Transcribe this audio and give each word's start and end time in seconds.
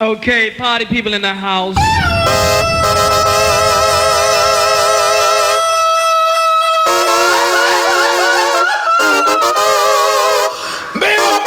Okay, 0.00 0.54
party 0.56 0.86
people 0.86 1.12
in 1.12 1.22
the 1.22 1.34
house. 1.34 1.74
Viva 10.94 11.38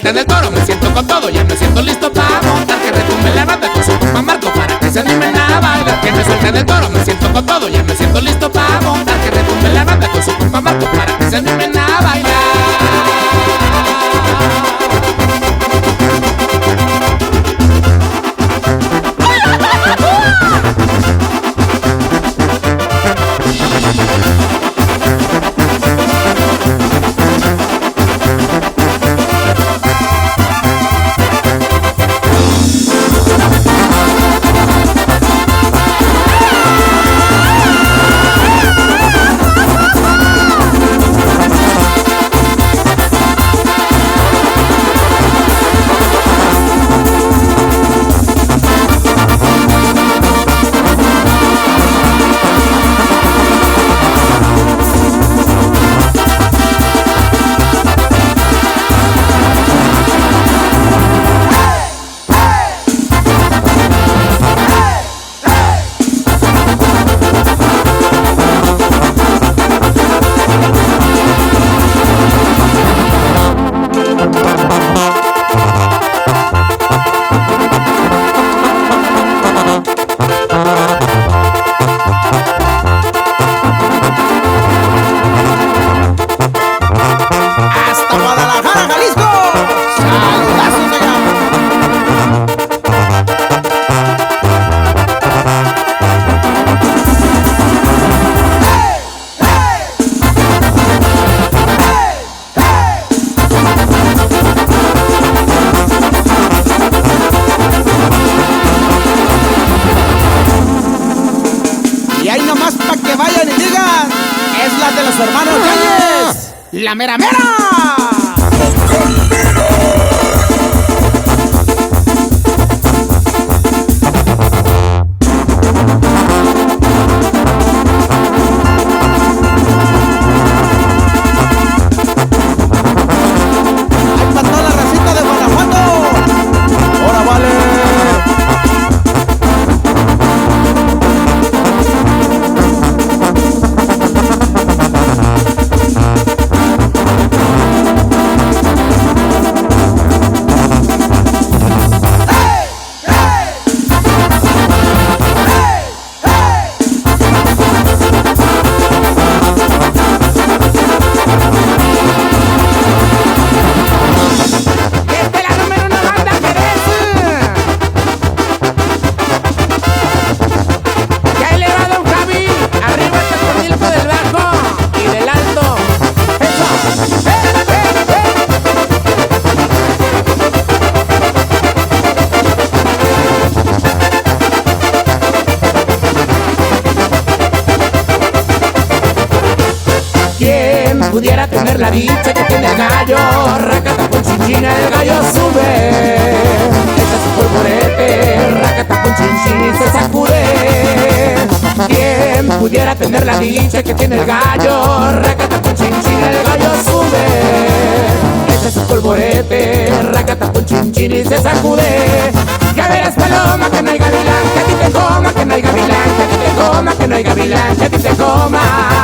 salten 0.00 0.16
el 0.16 0.26
toro, 0.26 0.50
me 0.50 0.64
siento 0.64 0.94
con 0.94 1.06
todo, 1.06 1.28
ya 1.28 1.44
me 1.44 1.56
siento 1.56 1.82
listo 1.82 2.10
para 2.12 2.40
montar. 2.42 2.80
Que 2.80 2.90
retumbe 2.90 3.34
la 3.34 3.44
banda 3.44 3.70
que 3.72 3.82
se 3.82 3.92
ocupa 3.92 4.22
Marco 4.22 4.50
para 4.54 4.80
que 4.80 4.90
se 4.90 5.00
animen 5.00 5.36
a 5.36 5.60
bailar. 5.60 6.00
Que 6.00 6.12
me 6.12 6.24
salten 6.24 6.56
el 6.56 6.64
toro, 6.64 6.88
me 6.88 7.04
siento 7.04 7.32
con 7.32 7.44
todo, 7.44 7.68
ya 7.68 7.82
me 7.82 7.94
siento 7.94 8.20
listo 8.20 8.50
para 8.50 8.80
montar. 8.80 9.20
Que 9.20 9.30
retumbe 9.30 9.68
la 9.68 9.84
banda 9.84 10.10
que 10.10 10.22
se 10.22 10.30
ocupa 10.30 10.60
Marco 10.60 10.86
para 10.86 11.18
que 11.18 11.30
se 11.30 11.36
animen 11.36 11.76
a 11.76 12.00
bailar. 12.00 12.79
la 116.90 116.96
mera 116.96 117.16
mera. 117.18 118.09
no 217.10 217.16
hay 217.16 217.22
gavilán 217.24 217.76
que 217.76 217.84
a 217.84 217.90
ti 217.90 217.98
te 217.98 218.10
coma. 218.10 218.99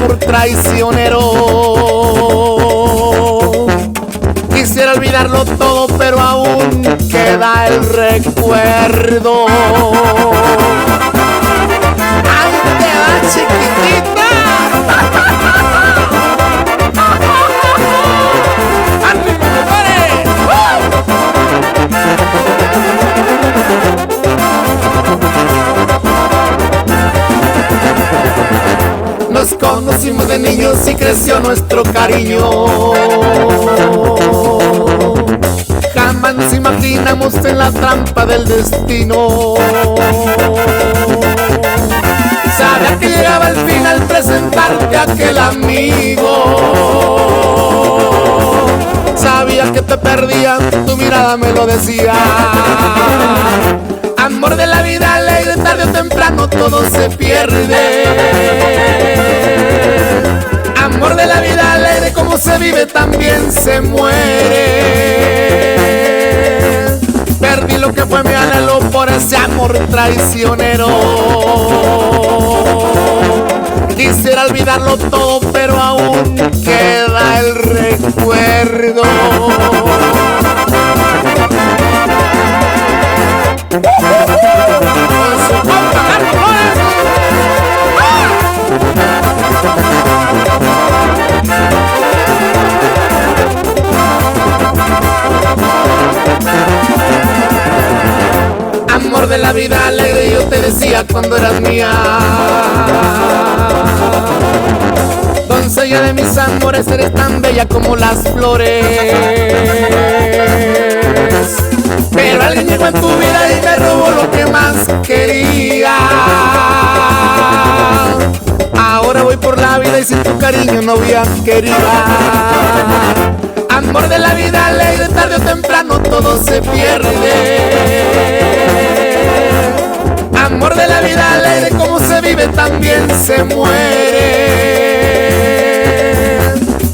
Por 0.00 0.18
traicionero. 0.18 1.20
Quisiera 4.54 4.92
olvidarlo 4.92 5.44
todo, 5.44 5.86
pero 5.98 6.18
aún 6.20 6.82
queda 7.10 7.66
el 7.68 7.86
recuerdo. 7.88 9.46
¡Ay, 12.28 12.52
te 12.78 12.90
va 12.98 13.20
chiquitita! 13.30 15.29
Conocimos 29.60 30.26
de 30.26 30.38
niños 30.38 30.78
y 30.88 30.94
creció 30.94 31.38
nuestro 31.40 31.82
cariño. 31.82 32.92
Jamás 35.94 36.34
nos 36.34 36.52
imaginamos 36.54 37.34
en 37.34 37.58
la 37.58 37.70
trampa 37.70 38.24
del 38.26 38.46
destino. 38.46 39.54
Sabía 42.56 42.98
que 42.98 43.08
llegaba 43.08 43.48
el 43.50 43.56
fin 43.56 43.86
al 43.86 44.02
presentarte 44.02 44.96
a 44.96 45.02
aquel 45.02 45.38
amigo. 45.38 46.26
Sabía 49.14 49.70
que 49.72 49.82
te 49.82 49.98
perdía, 49.98 50.58
tu 50.86 50.96
mirada 50.96 51.36
me 51.36 51.52
lo 51.52 51.66
decía. 51.66 52.14
Amor 54.16 54.56
de 54.56 54.66
la 54.66 54.82
vida 54.82 55.14
alegre, 55.16 55.56
tarde 55.56 55.84
o 55.84 55.88
temprano 55.92 56.48
todo 56.48 56.82
se 56.88 57.10
pierde. 57.10 57.70
Amor 61.00 61.16
de 61.16 61.24
la 61.24 61.40
vida 61.40 61.72
alegre, 61.72 62.12
como 62.12 62.36
se 62.36 62.58
vive 62.58 62.84
también 62.84 63.50
se 63.50 63.80
muere. 63.80 64.10
Perdí 67.40 67.78
lo 67.78 67.90
que 67.94 68.04
fue 68.04 68.22
mi 68.22 68.34
anhelo 68.34 68.80
por 68.90 69.08
ese 69.08 69.38
amor 69.38 69.78
traicionero. 69.90 70.86
Quisiera 73.96 74.44
olvidarlo 74.44 74.98
todo, 74.98 75.40
pero 75.50 75.80
aún 75.80 76.36
queda 76.62 77.40
el 77.40 77.54
recuerdo. 77.54 79.00
Con 83.70 85.38
su 85.48 85.54
compa 85.66 85.79
Amor 99.20 99.32
de 99.32 99.38
la 99.38 99.52
vida 99.52 99.86
alegre, 99.86 100.30
yo 100.30 100.44
te 100.44 100.62
decía 100.62 101.04
cuando 101.12 101.36
eras 101.36 101.60
mía. 101.60 101.90
Doncella 105.46 106.00
de 106.00 106.14
mis 106.14 106.38
amores, 106.38 106.88
eres 106.88 107.12
tan 107.12 107.42
bella 107.42 107.68
como 107.68 107.96
las 107.96 108.22
flores. 108.22 108.82
Pero 112.14 112.42
alguien 112.42 112.66
llegó 112.66 112.86
en 112.86 112.94
tu 112.94 113.08
vida 113.18 113.52
y 113.52 113.60
me 113.62 113.76
robó 113.76 114.08
lo 114.08 114.30
que 114.30 114.46
más 114.46 114.88
quería. 115.06 115.98
Ahora 118.78 119.22
voy 119.22 119.36
por 119.36 119.60
la 119.60 119.78
vida 119.80 120.00
y 120.00 120.04
sin 120.04 120.22
tu 120.22 120.38
cariño, 120.38 120.80
novia 120.80 121.24
querida. 121.44 121.76
Amor 123.68 124.08
de 124.08 124.18
la 124.18 124.32
vida 124.32 124.68
alegre, 124.68 125.08
tarde 125.08 125.36
o 125.36 125.40
temprano 125.40 126.00
todo 126.00 126.42
se 126.42 126.62
pierde. 126.62 128.59
Amor 130.50 130.74
de 130.74 130.86
la 130.86 131.00
vida 131.00 131.32
alegre, 131.34 131.70
como 131.70 131.98
se 132.00 132.20
vive 132.20 132.48
también 132.48 133.08
se 133.24 133.44
muere. 133.44 134.40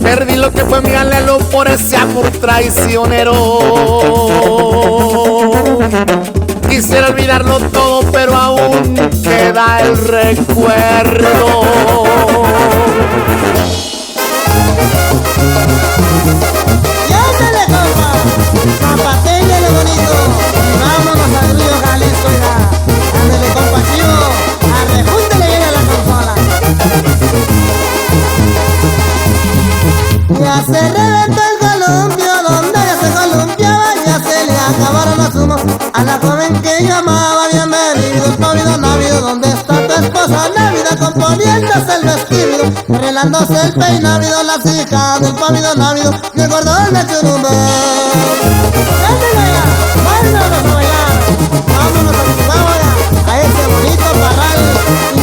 Perdí 0.03 0.37
lo 0.37 0.53
que 0.53 0.65
fue 0.65 0.81
mi 0.83 0.95
anhelo 0.95 1.39
por 1.39 1.67
ese 1.69 1.97
amor 1.97 2.31
traicionero. 2.31 3.33
Quisiera 6.69 7.09
olvidarlo 7.09 7.59
todo, 7.71 8.03
pero 8.13 8.37
aún 8.37 8.95
queda 9.23 9.81
el 9.81 9.97
recuerdo. 9.97 11.67
Se 30.67 30.81
reventó 30.81 31.43
el 31.43 31.59
columpio 31.61 32.33
donde 32.49 32.79
ella 32.79 32.97
se 33.01 33.11
columpiaba 33.13 33.95
ya 34.05 34.19
se 34.19 34.47
le 34.47 34.53
acabaron 34.53 35.17
los 35.19 35.35
humos 35.35 35.61
a 35.93 36.03
la 36.03 36.19
joven 36.19 36.61
que 36.61 36.85
llamaba 36.85 37.47
bienvenido 37.53 38.27
el 38.27 38.33
pavido 38.33 38.77
návido 38.77 39.21
donde 39.21 39.49
está 39.49 39.87
tu 39.87 39.93
esposa 39.93 40.51
návida 40.57 40.97
componiéndose 40.99 41.95
el 42.01 42.09
vestido 42.09 42.97
arreglándose 42.97 43.61
el 43.63 43.73
peinávido 43.75 44.43
las 44.43 44.67
hijas 44.67 45.21
del 45.21 45.35
pavido 45.37 45.75
návido 45.77 46.13
y 46.35 46.41
el. 46.41 46.49
¡Vámonos 50.05 50.43
a 50.53 50.75
bailar! 50.75 51.19
¡Vámonos 51.79 52.13
a 52.13 52.25
Chihuahua! 52.37 52.77
A 53.29 53.33
bonito 53.69 54.09
parral 54.21 55.16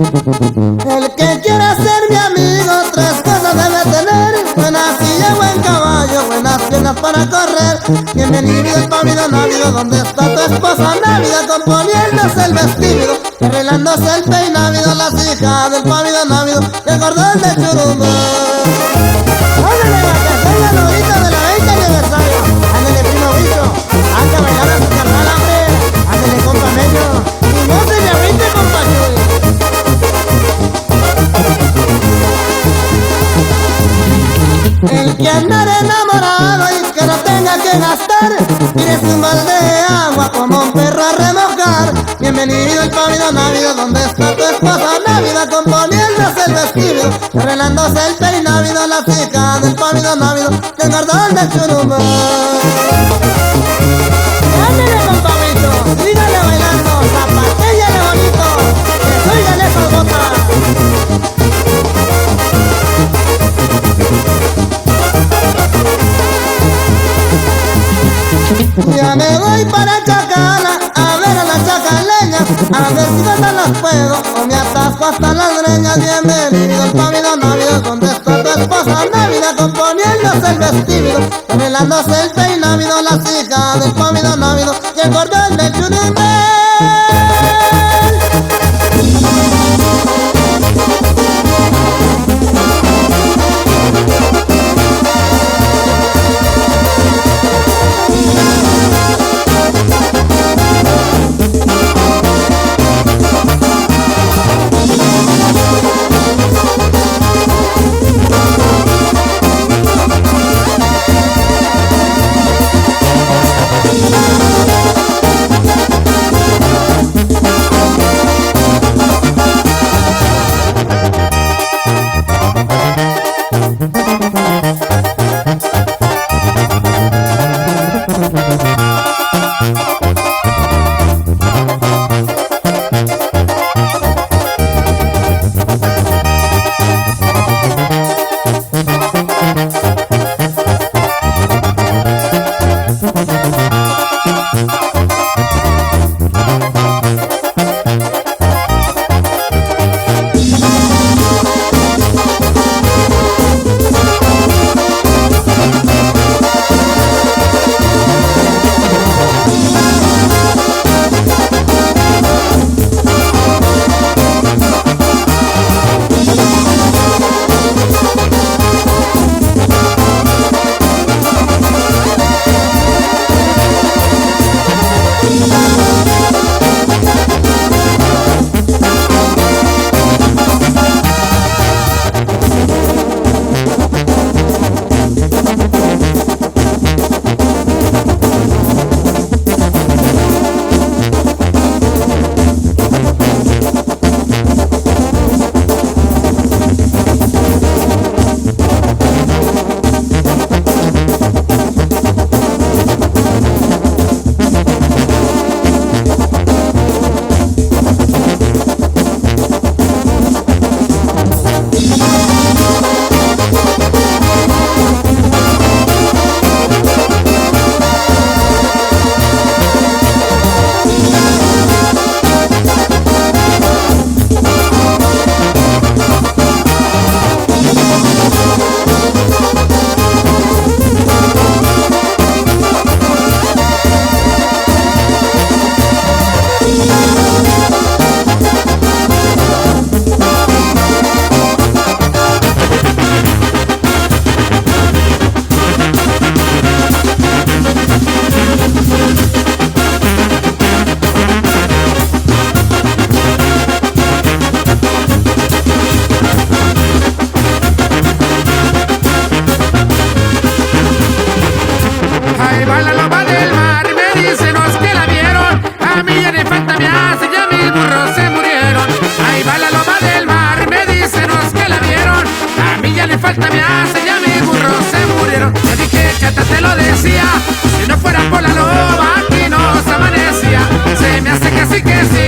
el 0.00 1.14
que 1.14 1.40
quiera 1.42 1.76
ser 1.76 2.02
mi 2.08 2.16
amigo, 2.16 2.72
tres 2.92 3.22
cosas 3.22 3.54
debe 3.54 3.96
tener. 3.96 4.54
Buena 4.56 4.80
silla, 4.98 5.34
buen 5.34 5.60
caballo, 5.62 6.26
buenas 6.26 6.62
piernas 6.62 7.00
para 7.00 7.28
correr. 7.28 7.78
Bienvenido 8.14 8.76
al 8.76 8.88
pavido 8.88 9.28
návido, 9.28 9.72
donde 9.72 9.98
está 9.98 10.34
tu 10.34 10.40
esposa 10.40 10.94
návida, 11.04 11.46
componiéndose 11.46 12.44
el 12.46 12.54
vestido, 12.54 13.20
arreglándose 13.42 14.16
el 14.16 14.24
peinávido, 14.24 14.94
las 14.94 15.12
hijas 15.12 15.70
del 15.70 15.82
pavido 15.82 16.24
návido, 16.24 16.60
el 16.86 16.98
cordón 16.98 17.42
de 17.42 17.54
churumbe. 17.56 18.79
Bienvenido 42.42 42.80
al 42.80 42.90
pavido 42.90 43.32
návido 43.32 43.74
donde 43.74 44.00
está 44.00 44.34
tu 44.34 44.42
esposa 44.42 44.98
návida 45.06 45.46
Componiéndose 45.46 46.44
el 46.46 46.54
vestido, 46.54 47.10
arreglándose 47.38 48.06
el 48.06 48.14
peinávido 48.14 48.86
La 48.86 49.00
hijas 49.00 49.60
del 49.60 49.74
pavido 49.74 50.16
návido 50.16 50.48
que 50.74 50.86
engordón 50.86 51.34
de 51.34 51.48
churumbe 51.50 51.96
Ándale 54.68 54.96
compadrito, 55.06 55.70
sígale 56.02 56.38
bailando, 56.38 57.02
zapatéllale 57.12 58.00
bonito 58.08 58.46
Que 59.04 59.28
oigan 59.36 59.60
esas 59.60 59.88
botas 59.92 60.32
Ya 68.96 69.14
me 69.14 69.38
voy 69.38 69.64
para 69.66 69.99
A 72.80 72.90
no 72.92 73.52
las 73.52 73.78
puedo 73.78 74.16
o 74.40 74.46
me 74.46 74.54
atasco 74.54 75.04
hasta 75.04 75.34
las 75.34 75.62
greñas 75.62 75.98
Bienvenido 75.98 76.82
al 76.82 76.92
pavido 76.92 77.36
návido 77.36 77.80
donde 77.82 78.06
está 78.06 78.42
tu 78.42 78.48
esposa. 78.48 79.04
Návida 79.12 79.54
Componiéndose 79.54 80.50
el 80.50 80.58
vestido, 80.58 81.20
arreglándose 81.50 82.22
el 82.22 82.30
peinávido 82.30 83.02
Las 83.02 83.20
hijas 83.30 83.80
del 83.80 83.92
pavido 83.92 84.34
návido 84.36 84.74
y 84.96 85.00
el 85.00 85.10
cordón 85.10 85.56
del 85.58 85.72
churumbe 85.74 86.39
se 273.86 274.04
ya 274.04 274.20
mis 274.20 274.44
burros 274.46 274.84
se 274.90 275.06
murieron. 275.06 275.52
Te 275.52 275.76
dije 275.76 276.10
que 276.20 276.30
te, 276.32 276.60
lo 276.60 276.74
decía. 276.76 277.24
Si 277.80 277.86
no 277.88 277.96
fuera 277.98 278.20
por 278.30 278.42
la 278.42 278.48
loba, 278.48 279.14
aquí 279.18 279.48
nos 279.48 279.86
amanecía. 279.86 280.60
Se 280.98 281.20
me 281.20 281.30
hace 281.30 281.50
que 281.50 281.66
sí 281.66 281.82
que 281.82 282.04
sí. 282.04 282.19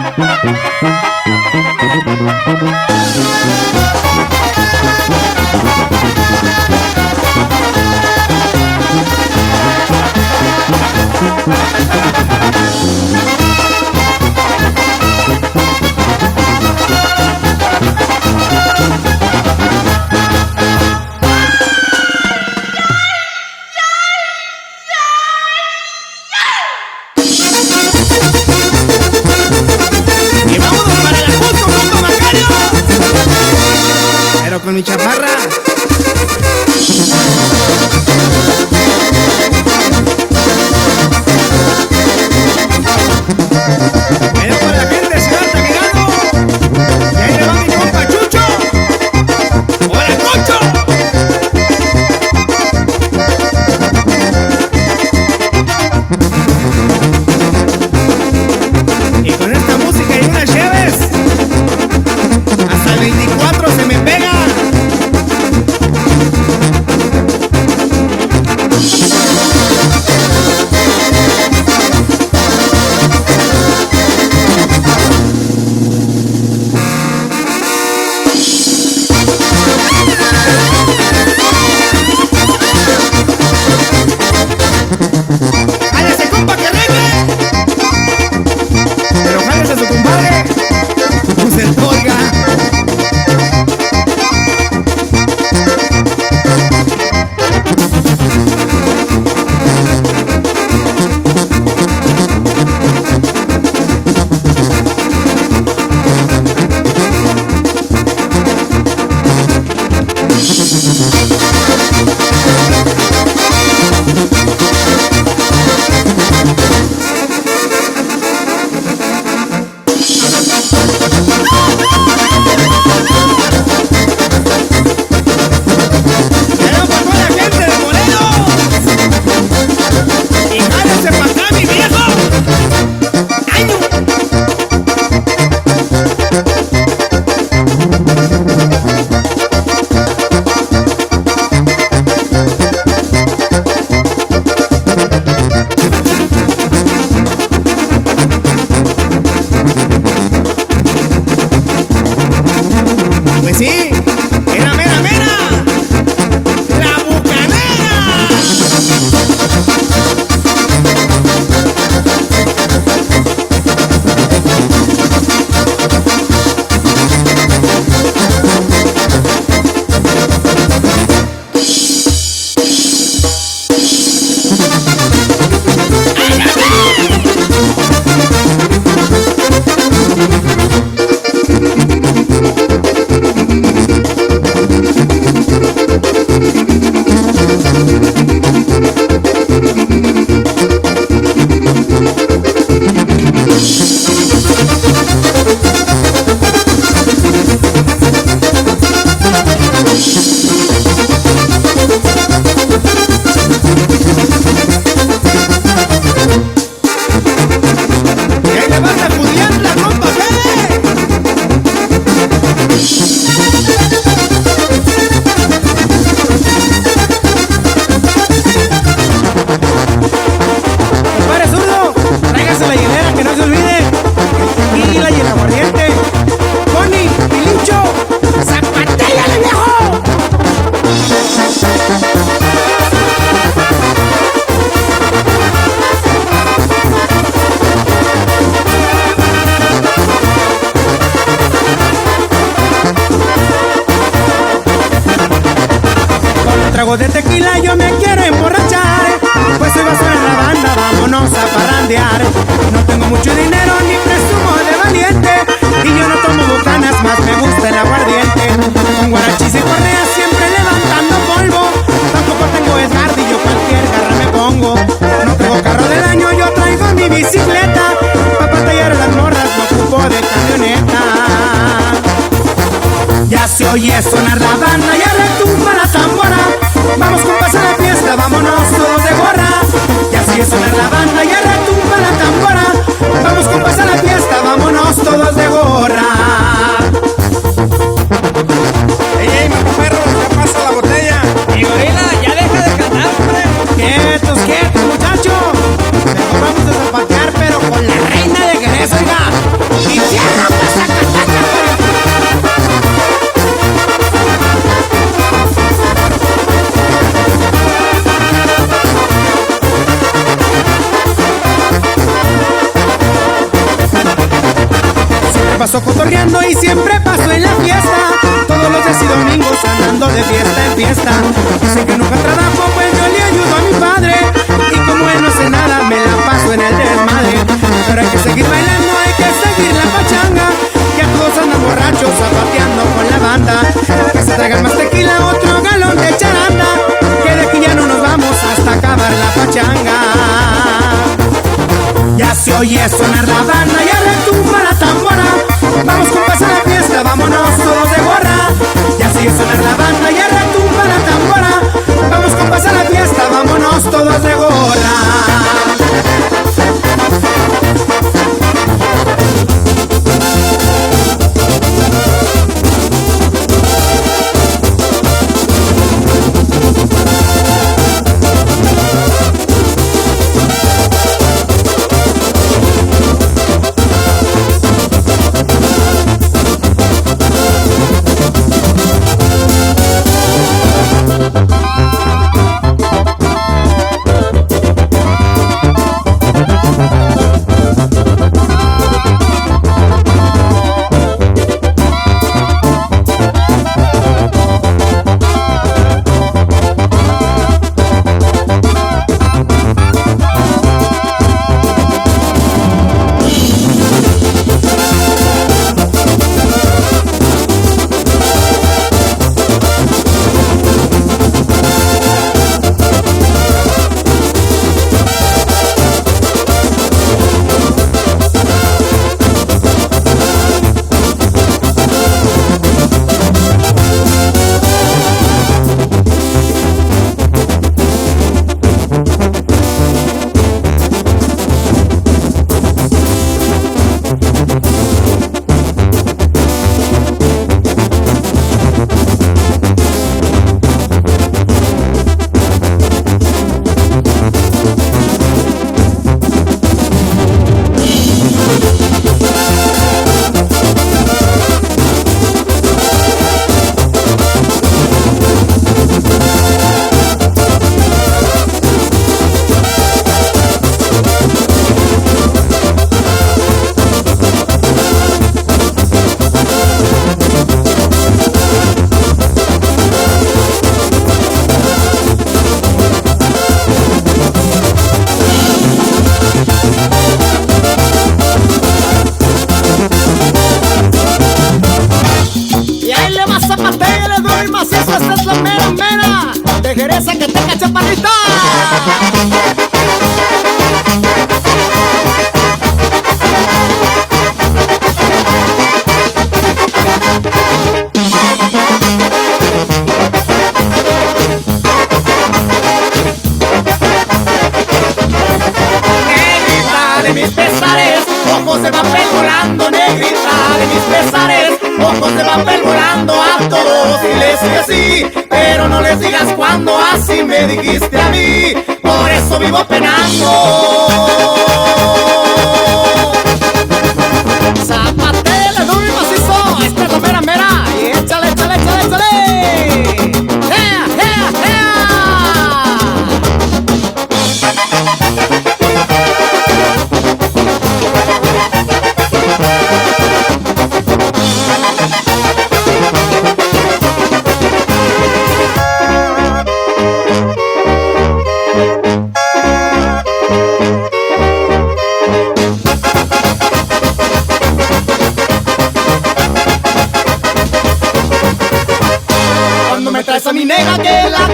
Y 0.00 0.02
oye 273.72 274.02
sonar 274.02 274.40
la 274.40 274.49
paso 315.70 315.84
cotorreando 315.84 316.40
y 316.42 316.54
siempre 316.56 317.00
paso 317.00 317.30
en 317.30 317.42
la 317.42 317.54
fiesta. 317.62 317.96
Todos 318.48 318.72
los 318.72 318.84
días 318.84 319.02
y 319.02 319.06
domingos 319.06 319.56
andando 319.64 320.08
de 320.08 320.24
fiesta 320.24 320.66
en 320.66 320.74
fiesta. 320.74 321.12
Sé 321.72 321.86
que 321.86 321.96
nunca 321.96 322.16
trabajo, 322.16 322.64
pues 322.74 322.88
yo 322.90 323.06
le 323.06 323.22
ayudo 323.22 323.54
a 323.54 323.60
mi 323.60 323.72
padre. 323.78 324.14
Y 324.72 324.78
como 324.78 325.08
él 325.08 325.22
no 325.22 325.28
hace 325.28 325.48
nada, 325.48 325.82
me 325.84 325.94
la 325.94 326.16
paso 326.26 326.54
en 326.54 326.60
el 326.60 326.76
desmadre. 326.76 327.38
Pero 327.86 328.00
hay 328.00 328.06
que 328.08 328.18
seguir 328.18 328.48
bailando, 328.48 328.92
hay 328.98 329.12
que 329.14 329.30
seguir 329.46 329.72
la 329.76 329.86
pachanga. 329.94 330.50
Ya 330.98 331.06
todos 331.14 331.38
andan 331.38 331.62
borrachos, 331.62 332.10
zapateando 332.18 332.82
con 332.96 333.06
la 333.08 333.18
banda. 333.28 333.62
Que 334.12 334.22
se 334.22 334.32
traigan 334.32 334.62
más 334.64 334.76
tequila, 334.76 335.24
otro 335.24 335.62
galón 335.62 335.96
de 335.96 336.16
charanda. 336.16 336.66
Que 337.22 337.36
de 337.36 337.42
aquí 337.42 337.60
ya 337.60 337.74
no 337.76 337.86
nos 337.86 338.02
vamos 338.02 338.36
hasta 338.42 338.72
acabar 338.72 339.12
la 339.12 339.44
pachanga. 339.44 339.98
Ya 342.16 342.34
se 342.34 342.52
oye 342.54 342.88
sonar 342.88 343.28
la 343.28 343.42
banda, 343.42 343.78
vámonos 347.02 347.56
todos 347.56 347.90
de 347.90 348.02
gorra. 348.02 348.50
Ya 348.98 349.10
oye 349.18 349.30
sonar 349.30 349.58
la 349.58 349.76
banda, 349.76 350.10
ya 350.10 350.28
retumba 350.28 350.84
la 350.84 350.98
tambora. 351.08 352.10
Vamos 352.10 352.32
con 352.32 352.52
a 352.52 352.72
la 352.72 352.84
fiesta, 352.90 353.28
vámonos 353.28 353.84
todos 353.84 354.22
de 354.22 354.34
gorra. 354.34 355.59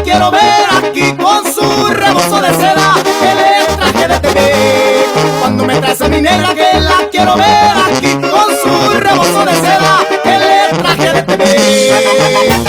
quiero 0.02 0.30
ver 0.30 0.66
aquí 0.78 1.12
con 1.14 1.44
su 1.44 1.86
rebozo 1.88 2.40
de 2.40 2.54
seda 2.54 2.94
que 3.20 3.34
le 3.34 3.76
traje 3.76 4.08
de 4.08 4.20
TV. 4.20 5.06
Cuando 5.40 5.64
me 5.64 5.76
traes 5.76 6.00
a 6.00 6.08
mi 6.08 6.20
negra 6.20 6.54
que 6.54 6.80
la 6.80 7.08
quiero 7.10 7.36
ver 7.36 7.76
aquí 7.88 8.14
con 8.14 8.48
su 8.62 9.00
rebozo 9.00 9.44
de 9.44 9.54
seda 9.54 9.98
que 10.22 10.38
le 10.38 10.78
traje 10.78 11.12
de 11.12 11.22
TV. 11.22 12.65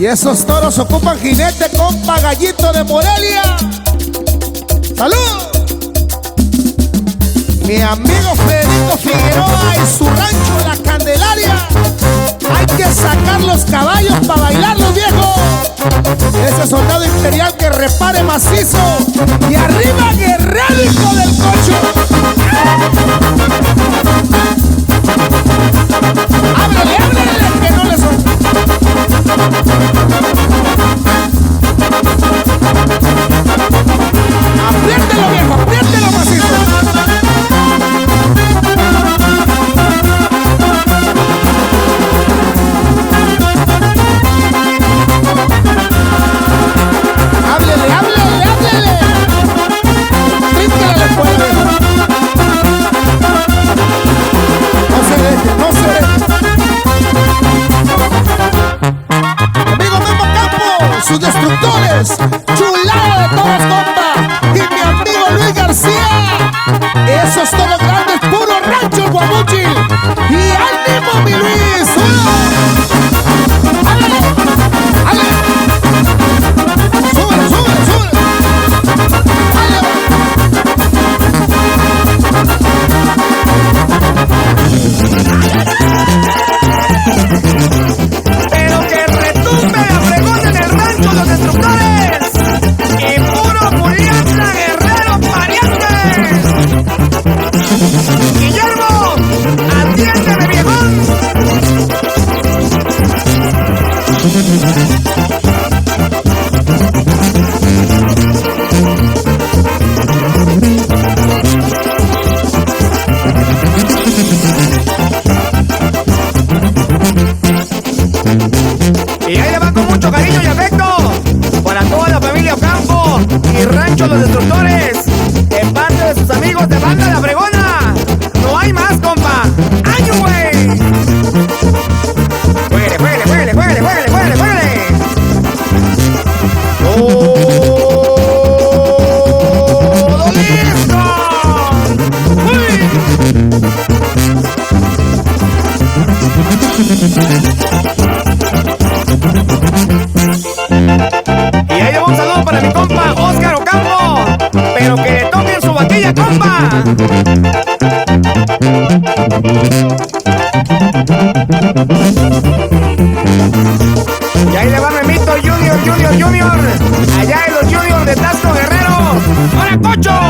Y 0.00 0.06
esos 0.06 0.46
toros 0.46 0.78
ocupan 0.78 1.20
jinete, 1.20 1.68
compa 1.76 2.18
gallito 2.20 2.72
de 2.72 2.84
Morelia. 2.84 3.42
¡Salud! 4.96 5.14
Mi 7.66 7.82
amigo 7.82 8.34
Federico 8.46 8.96
Figueroa 8.96 9.74
y 9.76 9.98
su 9.98 10.04
rancho 10.06 10.66
La 10.66 10.90
Candelaria. 10.90 11.54
Hay 12.56 12.64
que 12.78 12.84
sacar 12.84 13.42
los 13.42 13.66
caballos 13.66 14.14
para 14.26 14.40
bailar 14.40 14.80
los 14.80 14.94
viejos. 14.94 15.36
Ese 16.48 16.66
soldado 16.66 17.04
imperial 17.04 17.54
que 17.58 17.68
repare 17.68 18.22
macizo. 18.22 18.78
Y 19.50 19.54
arriba 19.54 20.14
guerrero 20.14 21.14
del 21.14 21.36
cocho. 21.36 21.76
¡Ábrele, 26.56 26.96
ábrele! 26.96 27.60
Que 27.60 27.70
no 27.70 27.84
le 27.84 27.98
son. 27.98 28.39
Apriételo, 34.68 35.28
viejo, 35.30 35.54
apriételo. 35.54 36.19
sancocho. 169.70 170.29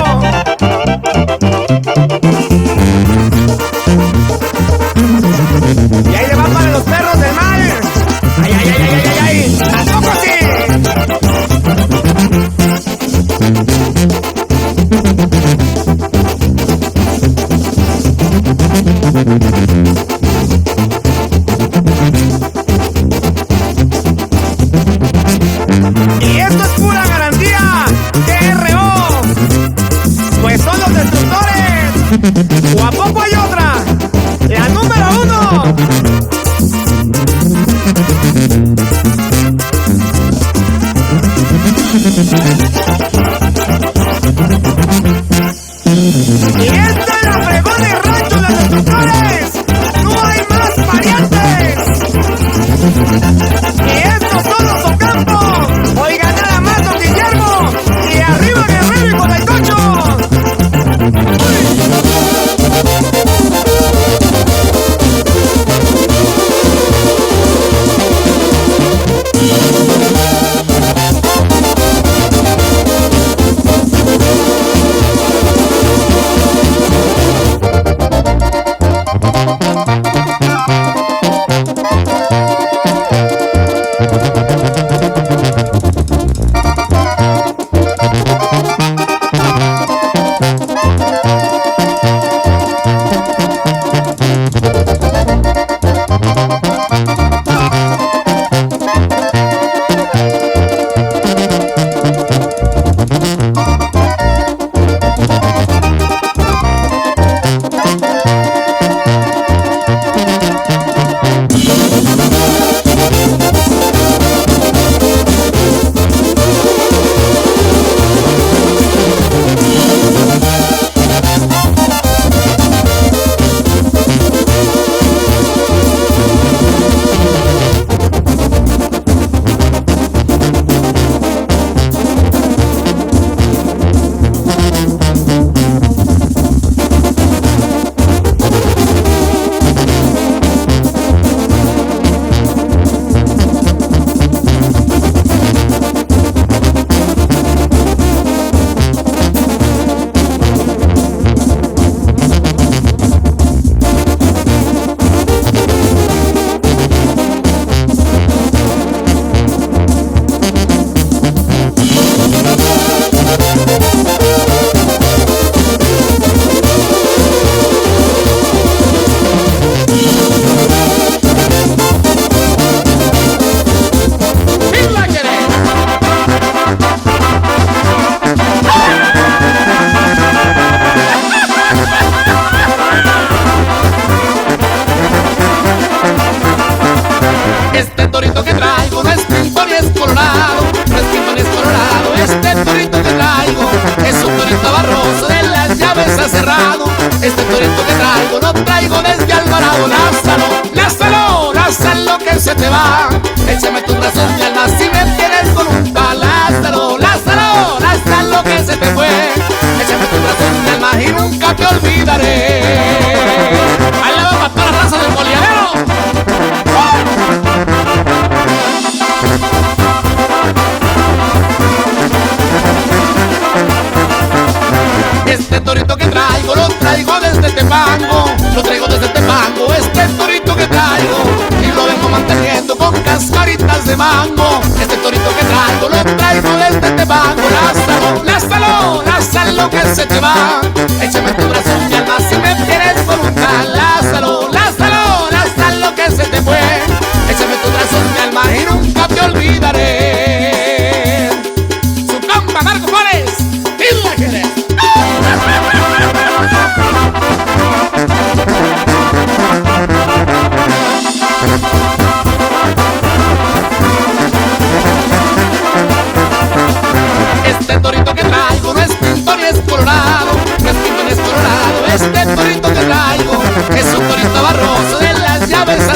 te 236.96 237.04
va, 237.04 237.34
lástalo, 237.50 238.24
lástalo, 238.24 239.02
lástalo 239.02 239.70
que 239.70 239.94
se 239.94 240.06
te 240.06 240.20
va. 240.20 240.60
Échame 241.00 241.32
tu 241.32 241.48
brazo. 241.48 241.89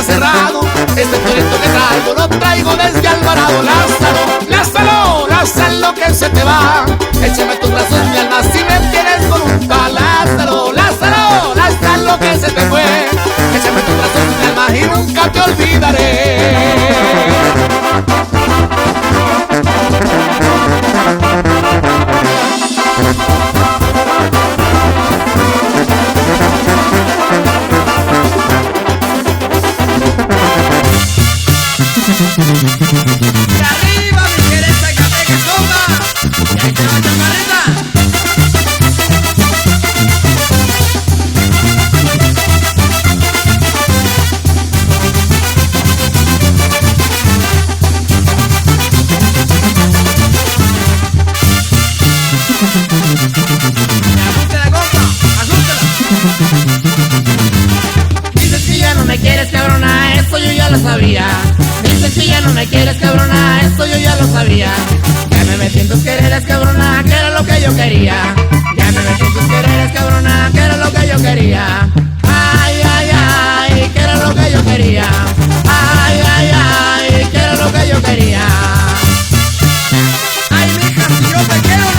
cerrado. 0.05 0.61
Este 0.96 1.16
proyecto 1.18 1.61
que 1.61 1.68
traigo 1.68 2.14
lo 2.16 2.28
traigo 2.28 2.76
desde 2.76 3.09
Alvarado. 3.09 3.62
Lázaro, 3.62 4.20
Lázaro, 4.48 5.26
Lázaro 5.28 5.94
que 5.94 6.14
se 6.14 6.28
te 6.28 6.44
va. 6.44 6.84
Échame 7.22 7.57
tus 7.57 7.70
brazos, 7.70 7.98
mi 8.11 8.18
alma, 8.18 8.42
si 8.42 8.62
me 8.64 8.78
tienes 8.90 9.26
con 9.30 9.42
un. 9.42 9.68
Lázaro, 9.68 10.72
Lázaro, 10.72 11.55
Lázaro 11.55 12.18
que 12.18 12.38
se 12.38 12.50
te 12.52 12.61
fue. 12.66 12.84
Échame 13.57 13.80
tus 13.82 13.96
brazos, 13.96 14.22
mi 14.38 14.44
alma, 14.46 14.66
y 14.76 14.82
nunca 14.82 15.32
te 15.32 15.40
olvidaré. 15.40 16.74
De 32.37 32.41
arriba, 32.43 34.22
mi 34.37 34.43
querida, 34.49 34.91
ya 34.93 35.07
te 35.09 35.24
que 35.24 35.37
soba. 35.39 35.80
Ya 36.57 36.64
hay 36.64 36.72
que 36.72 36.82
bajar 36.82 37.16
maleta. 37.16 38.74
Me 54.14 54.22
azúntela, 54.22 54.64
compa. 54.70 55.03
Azúntela. 55.41 55.82
Dices 58.35 58.62
que 58.62 58.78
ya 58.78 58.95
no 58.95 59.05
me 59.05 59.18
quieres, 59.18 59.51
cabrona. 59.51 60.14
Eso 60.14 60.39
yo 60.39 60.53
ya 60.53 60.70
lo 60.70 60.78
sabía 60.78 61.26
te 62.11 62.26
ya 62.26 62.40
no 62.42 62.52
me 62.52 62.66
quieres 62.66 62.96
cabrona, 62.98 63.61
esto 63.62 63.86
yo 63.86 63.96
ya 63.96 64.14
lo 64.16 64.26
sabía. 64.26 64.70
Ya 65.30 65.44
me 65.44 65.57
metí 65.57 65.80
en 65.80 65.88
tus 65.88 66.02
quereres 66.02 66.44
cabrona, 66.44 67.02
que 67.02 67.12
era 67.12 67.30
lo 67.30 67.44
que 67.44 67.61
yo 67.62 67.74
quería. 67.74 68.34
Ya 68.76 68.92
me 68.92 69.00
metí 69.00 69.24
en 69.24 69.32
tus 69.32 69.42
quereres 69.44 69.92
cabrona, 69.92 70.50
que 70.52 70.61
era 70.61 70.76
lo 70.76 70.92
que 70.92 71.09
yo 71.09 71.22
quería. 71.22 71.88
Ay, 72.22 72.82
ay, 72.84 73.11
ay, 73.11 73.90
que 73.94 74.00
era 74.00 74.16
lo 74.16 74.34
que 74.34 74.52
yo 74.52 74.64
quería. 74.64 75.09
Ay, 75.66 76.20
ay, 76.36 76.50
ay, 76.52 77.26
que 77.30 77.38
era 77.38 77.55
lo 77.55 77.72
que 77.72 77.88
yo 77.88 78.02
quería. 78.02 78.46
Ay, 80.50 80.70
mija, 80.76 81.09
si 81.09 81.32
yo 81.32 81.38
te 81.38 81.61
quiero. 81.61 81.93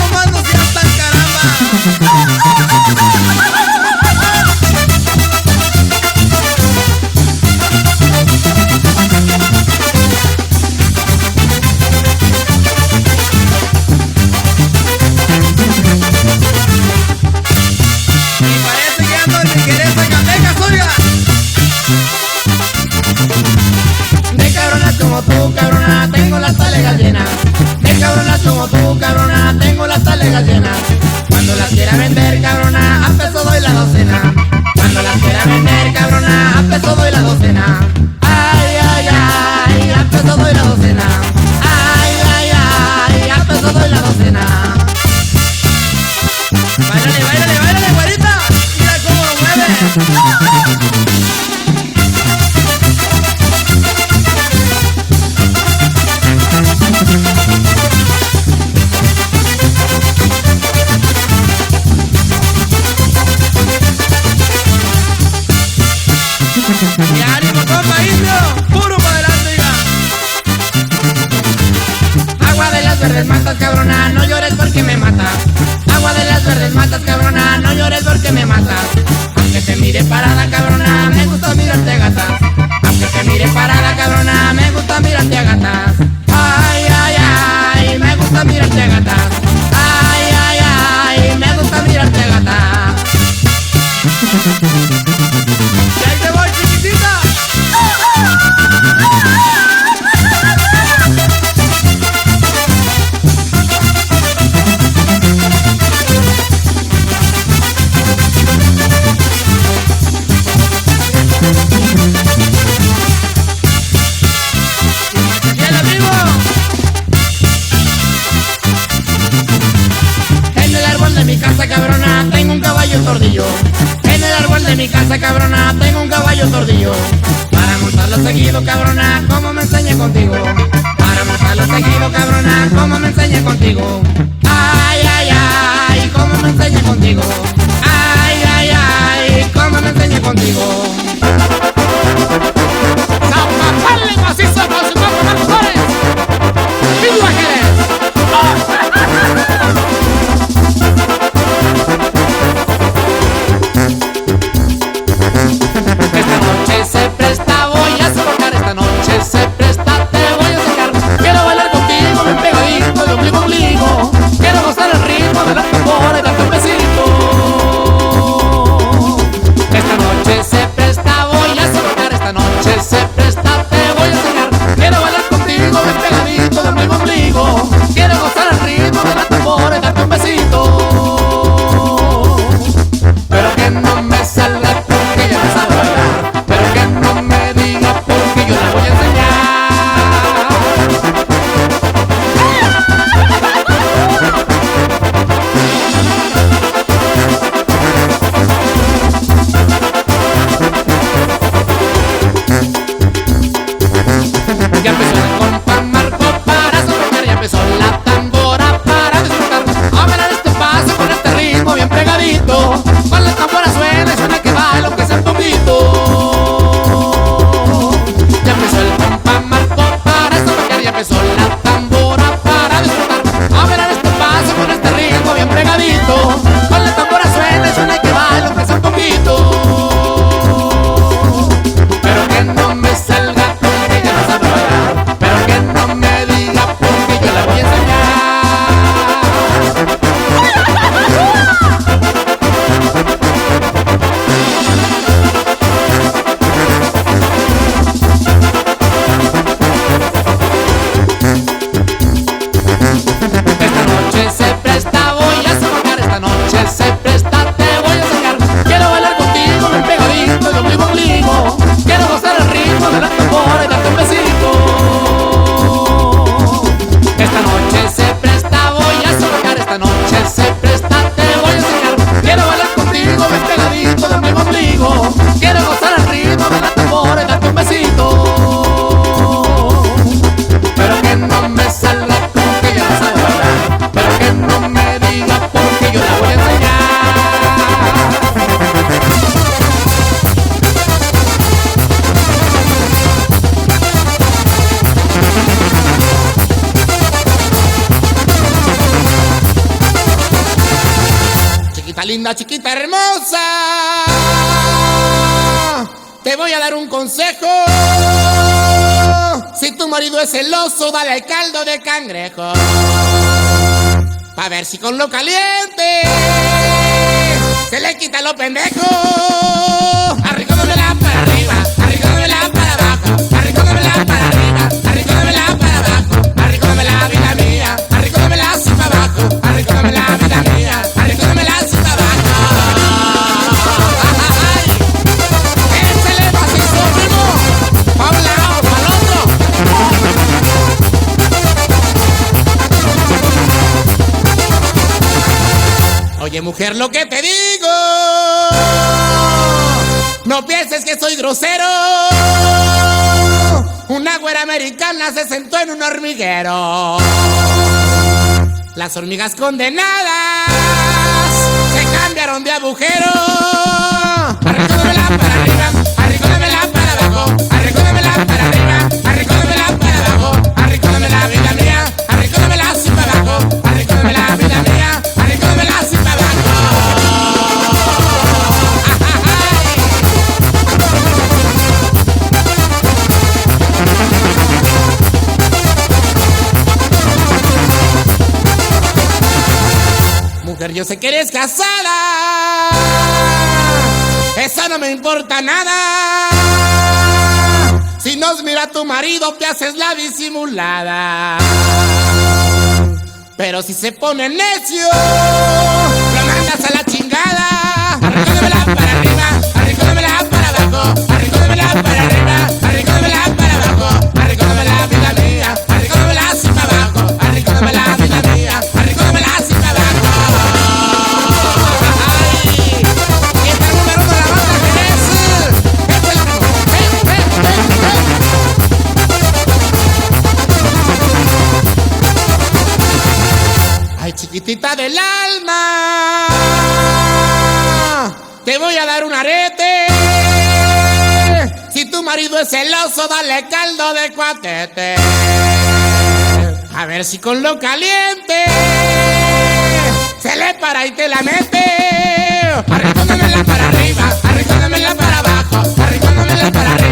te 306.36 306.42
voy 306.42 306.52
a 306.52 306.58
dar 306.58 306.74
un 306.74 306.86
consejo. 306.86 307.46
Si 309.58 309.72
tu 309.72 309.88
marido 309.88 310.20
es 310.20 310.30
celoso, 310.30 310.92
dale 310.92 311.12
al 311.12 311.24
caldo 311.24 311.64
de 311.64 311.80
cangrejo. 311.80 312.52
Pa' 314.34 314.48
ver 314.50 314.66
si 314.66 314.76
con 314.76 314.98
lo 314.98 315.08
caliente 315.08 316.02
se 317.70 317.80
le 317.80 317.96
quita 317.96 318.20
lo 318.20 318.34
pendejo. 318.34 318.86
Arricógamela 320.30 320.94
para 321.00 321.22
arriba, 321.22 321.54
arricógamela 321.82 322.52
para 322.52 322.72
abajo, 322.74 323.16
arricógamela 323.34 324.04
para 324.04 324.26
arriba, 324.28 324.68
arricógamela 324.90 325.56
para 325.58 325.78
abajo, 325.78 326.32
arricógamela 326.36 327.08
vida 327.08 327.34
mía, 327.36 327.76
arricógamela 327.92 328.52
hacia 328.52 328.72
abajo, 328.72 329.40
arricógamela 329.42 330.18
vida 330.18 330.42
mía. 330.52 330.82
Mujer, 346.42 346.76
lo 346.76 346.90
que 346.90 347.06
te 347.06 347.22
digo. 347.22 347.68
No 350.24 350.46
pienses 350.46 350.84
que 350.84 350.98
soy 350.98 351.16
grosero. 351.16 351.64
Una 353.88 354.18
güera 354.18 354.42
americana 354.42 355.12
se 355.12 355.26
sentó 355.26 355.58
en 355.58 355.70
un 355.70 355.82
hormiguero. 355.82 356.98
Las 358.74 358.96
hormigas 358.96 359.34
condenadas 359.34 360.50
se 361.72 361.84
cambiaron 361.96 362.44
de 362.44 362.50
agujero. 362.50 363.75
yo 390.76 390.84
sé 390.84 390.98
que 390.98 391.08
eres 391.08 391.30
casada. 391.30 392.68
Esa 394.36 394.68
no 394.68 394.78
me 394.78 394.90
importa 394.90 395.40
nada. 395.40 395.78
Si 397.98 398.16
nos 398.16 398.42
mira 398.42 398.66
tu 398.66 398.84
marido, 398.84 399.32
te 399.38 399.46
haces 399.46 399.74
la 399.74 399.94
disimulada. 399.94 401.38
Pero 403.38 403.62
si 403.62 403.72
se 403.72 403.92
pone 403.92 404.28
necio, 404.28 404.86
lo 406.14 406.26
mandas 406.26 406.70
a 406.70 406.74
la 406.74 406.84
chingada. 406.84 407.94
Arrícónemela 407.94 408.64
para 408.66 408.98
arriba, 408.98 409.40
arrícónemela 409.54 410.26
para 410.30 410.48
abajo, 410.48 411.06
arrícónemela 411.08 411.82
para 411.82 412.02
arriba. 412.02 412.15
Celoso, 442.46 443.08
dale 443.08 443.48
caldo 443.48 443.92
de 443.92 444.12
cuatete. 444.12 444.94
A 446.74 446.86
ver 446.86 447.04
si 447.04 447.18
con 447.18 447.42
lo 447.42 447.58
caliente 447.58 448.44
se 450.20 450.36
le 450.36 450.54
para 450.54 450.86
y 450.86 450.92
te 450.92 451.08
la 451.08 451.22
mete. 451.22 451.64
Arrinconamela 452.70 453.44
para 453.44 453.68
arriba, 453.68 454.16
arrinconamela 454.22 454.94
para 454.94 455.18
abajo, 455.18 455.82
arrinconamela 455.82 456.52
para 456.52 456.72
arriba, 456.72 456.85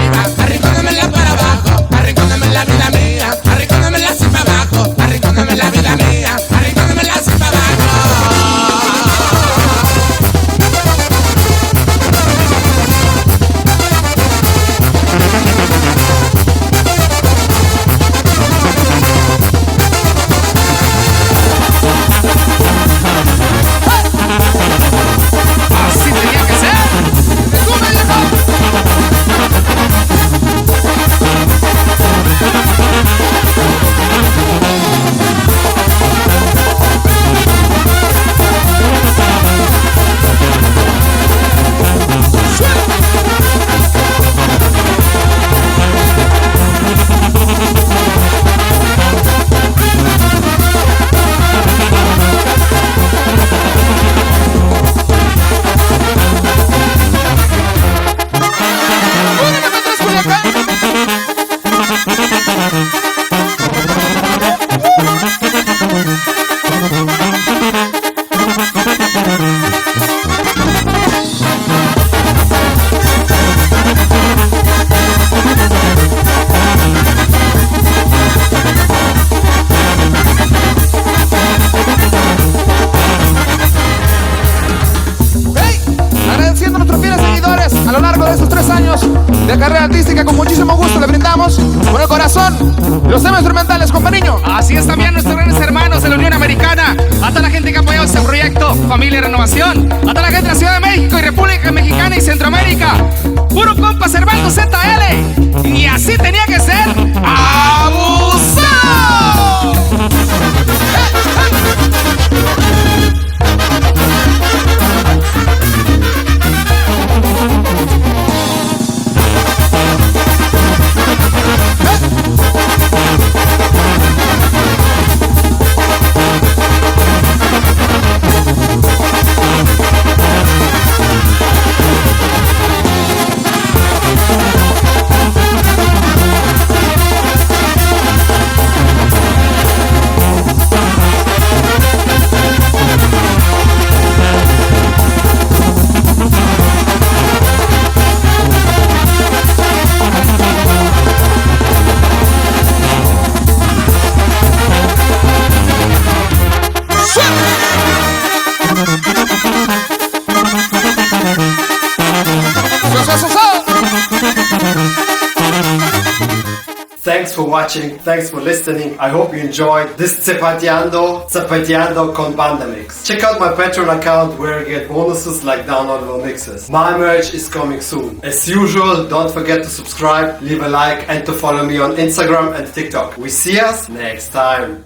watching. 167.75 167.99
Thanks 167.99 168.31
for 168.31 168.41
listening. 168.41 168.99
I 168.99 169.09
hope 169.09 169.33
you 169.33 169.41
enjoyed 169.41 169.97
this 169.97 170.27
Zapateando, 170.27 171.29
Zapateando 171.29 172.15
con 172.15 172.37
Banda 172.37 172.67
Mix. 172.67 173.07
Check 173.07 173.23
out 173.23 173.41
my 173.41 173.53
Patreon 173.53 173.99
account 173.99 174.39
where 174.39 174.61
you 174.61 174.79
get 174.79 174.89
bonuses 174.89 175.45
like 175.45 175.67
downloadable 175.67 176.25
mixes. 176.25 176.71
My 176.71 176.97
merch 176.97 177.35
is 177.35 177.49
coming 177.49 177.81
soon. 177.81 178.21
As 178.23 178.49
usual, 178.49 179.09
don't 179.09 179.33
forget 179.33 179.63
to 179.63 179.69
subscribe, 179.69 180.41
leave 180.43 180.63
a 180.63 180.69
like, 180.69 181.09
and 181.09 181.25
to 181.27 181.33
follow 181.33 181.65
me 181.65 181.79
on 181.79 181.93
Instagram 181.93 182.55
and 182.55 182.73
TikTok. 182.73 183.17
We 183.19 183.29
see 183.29 183.59
us 183.59 183.89
next 183.89 184.31
time. 184.31 184.83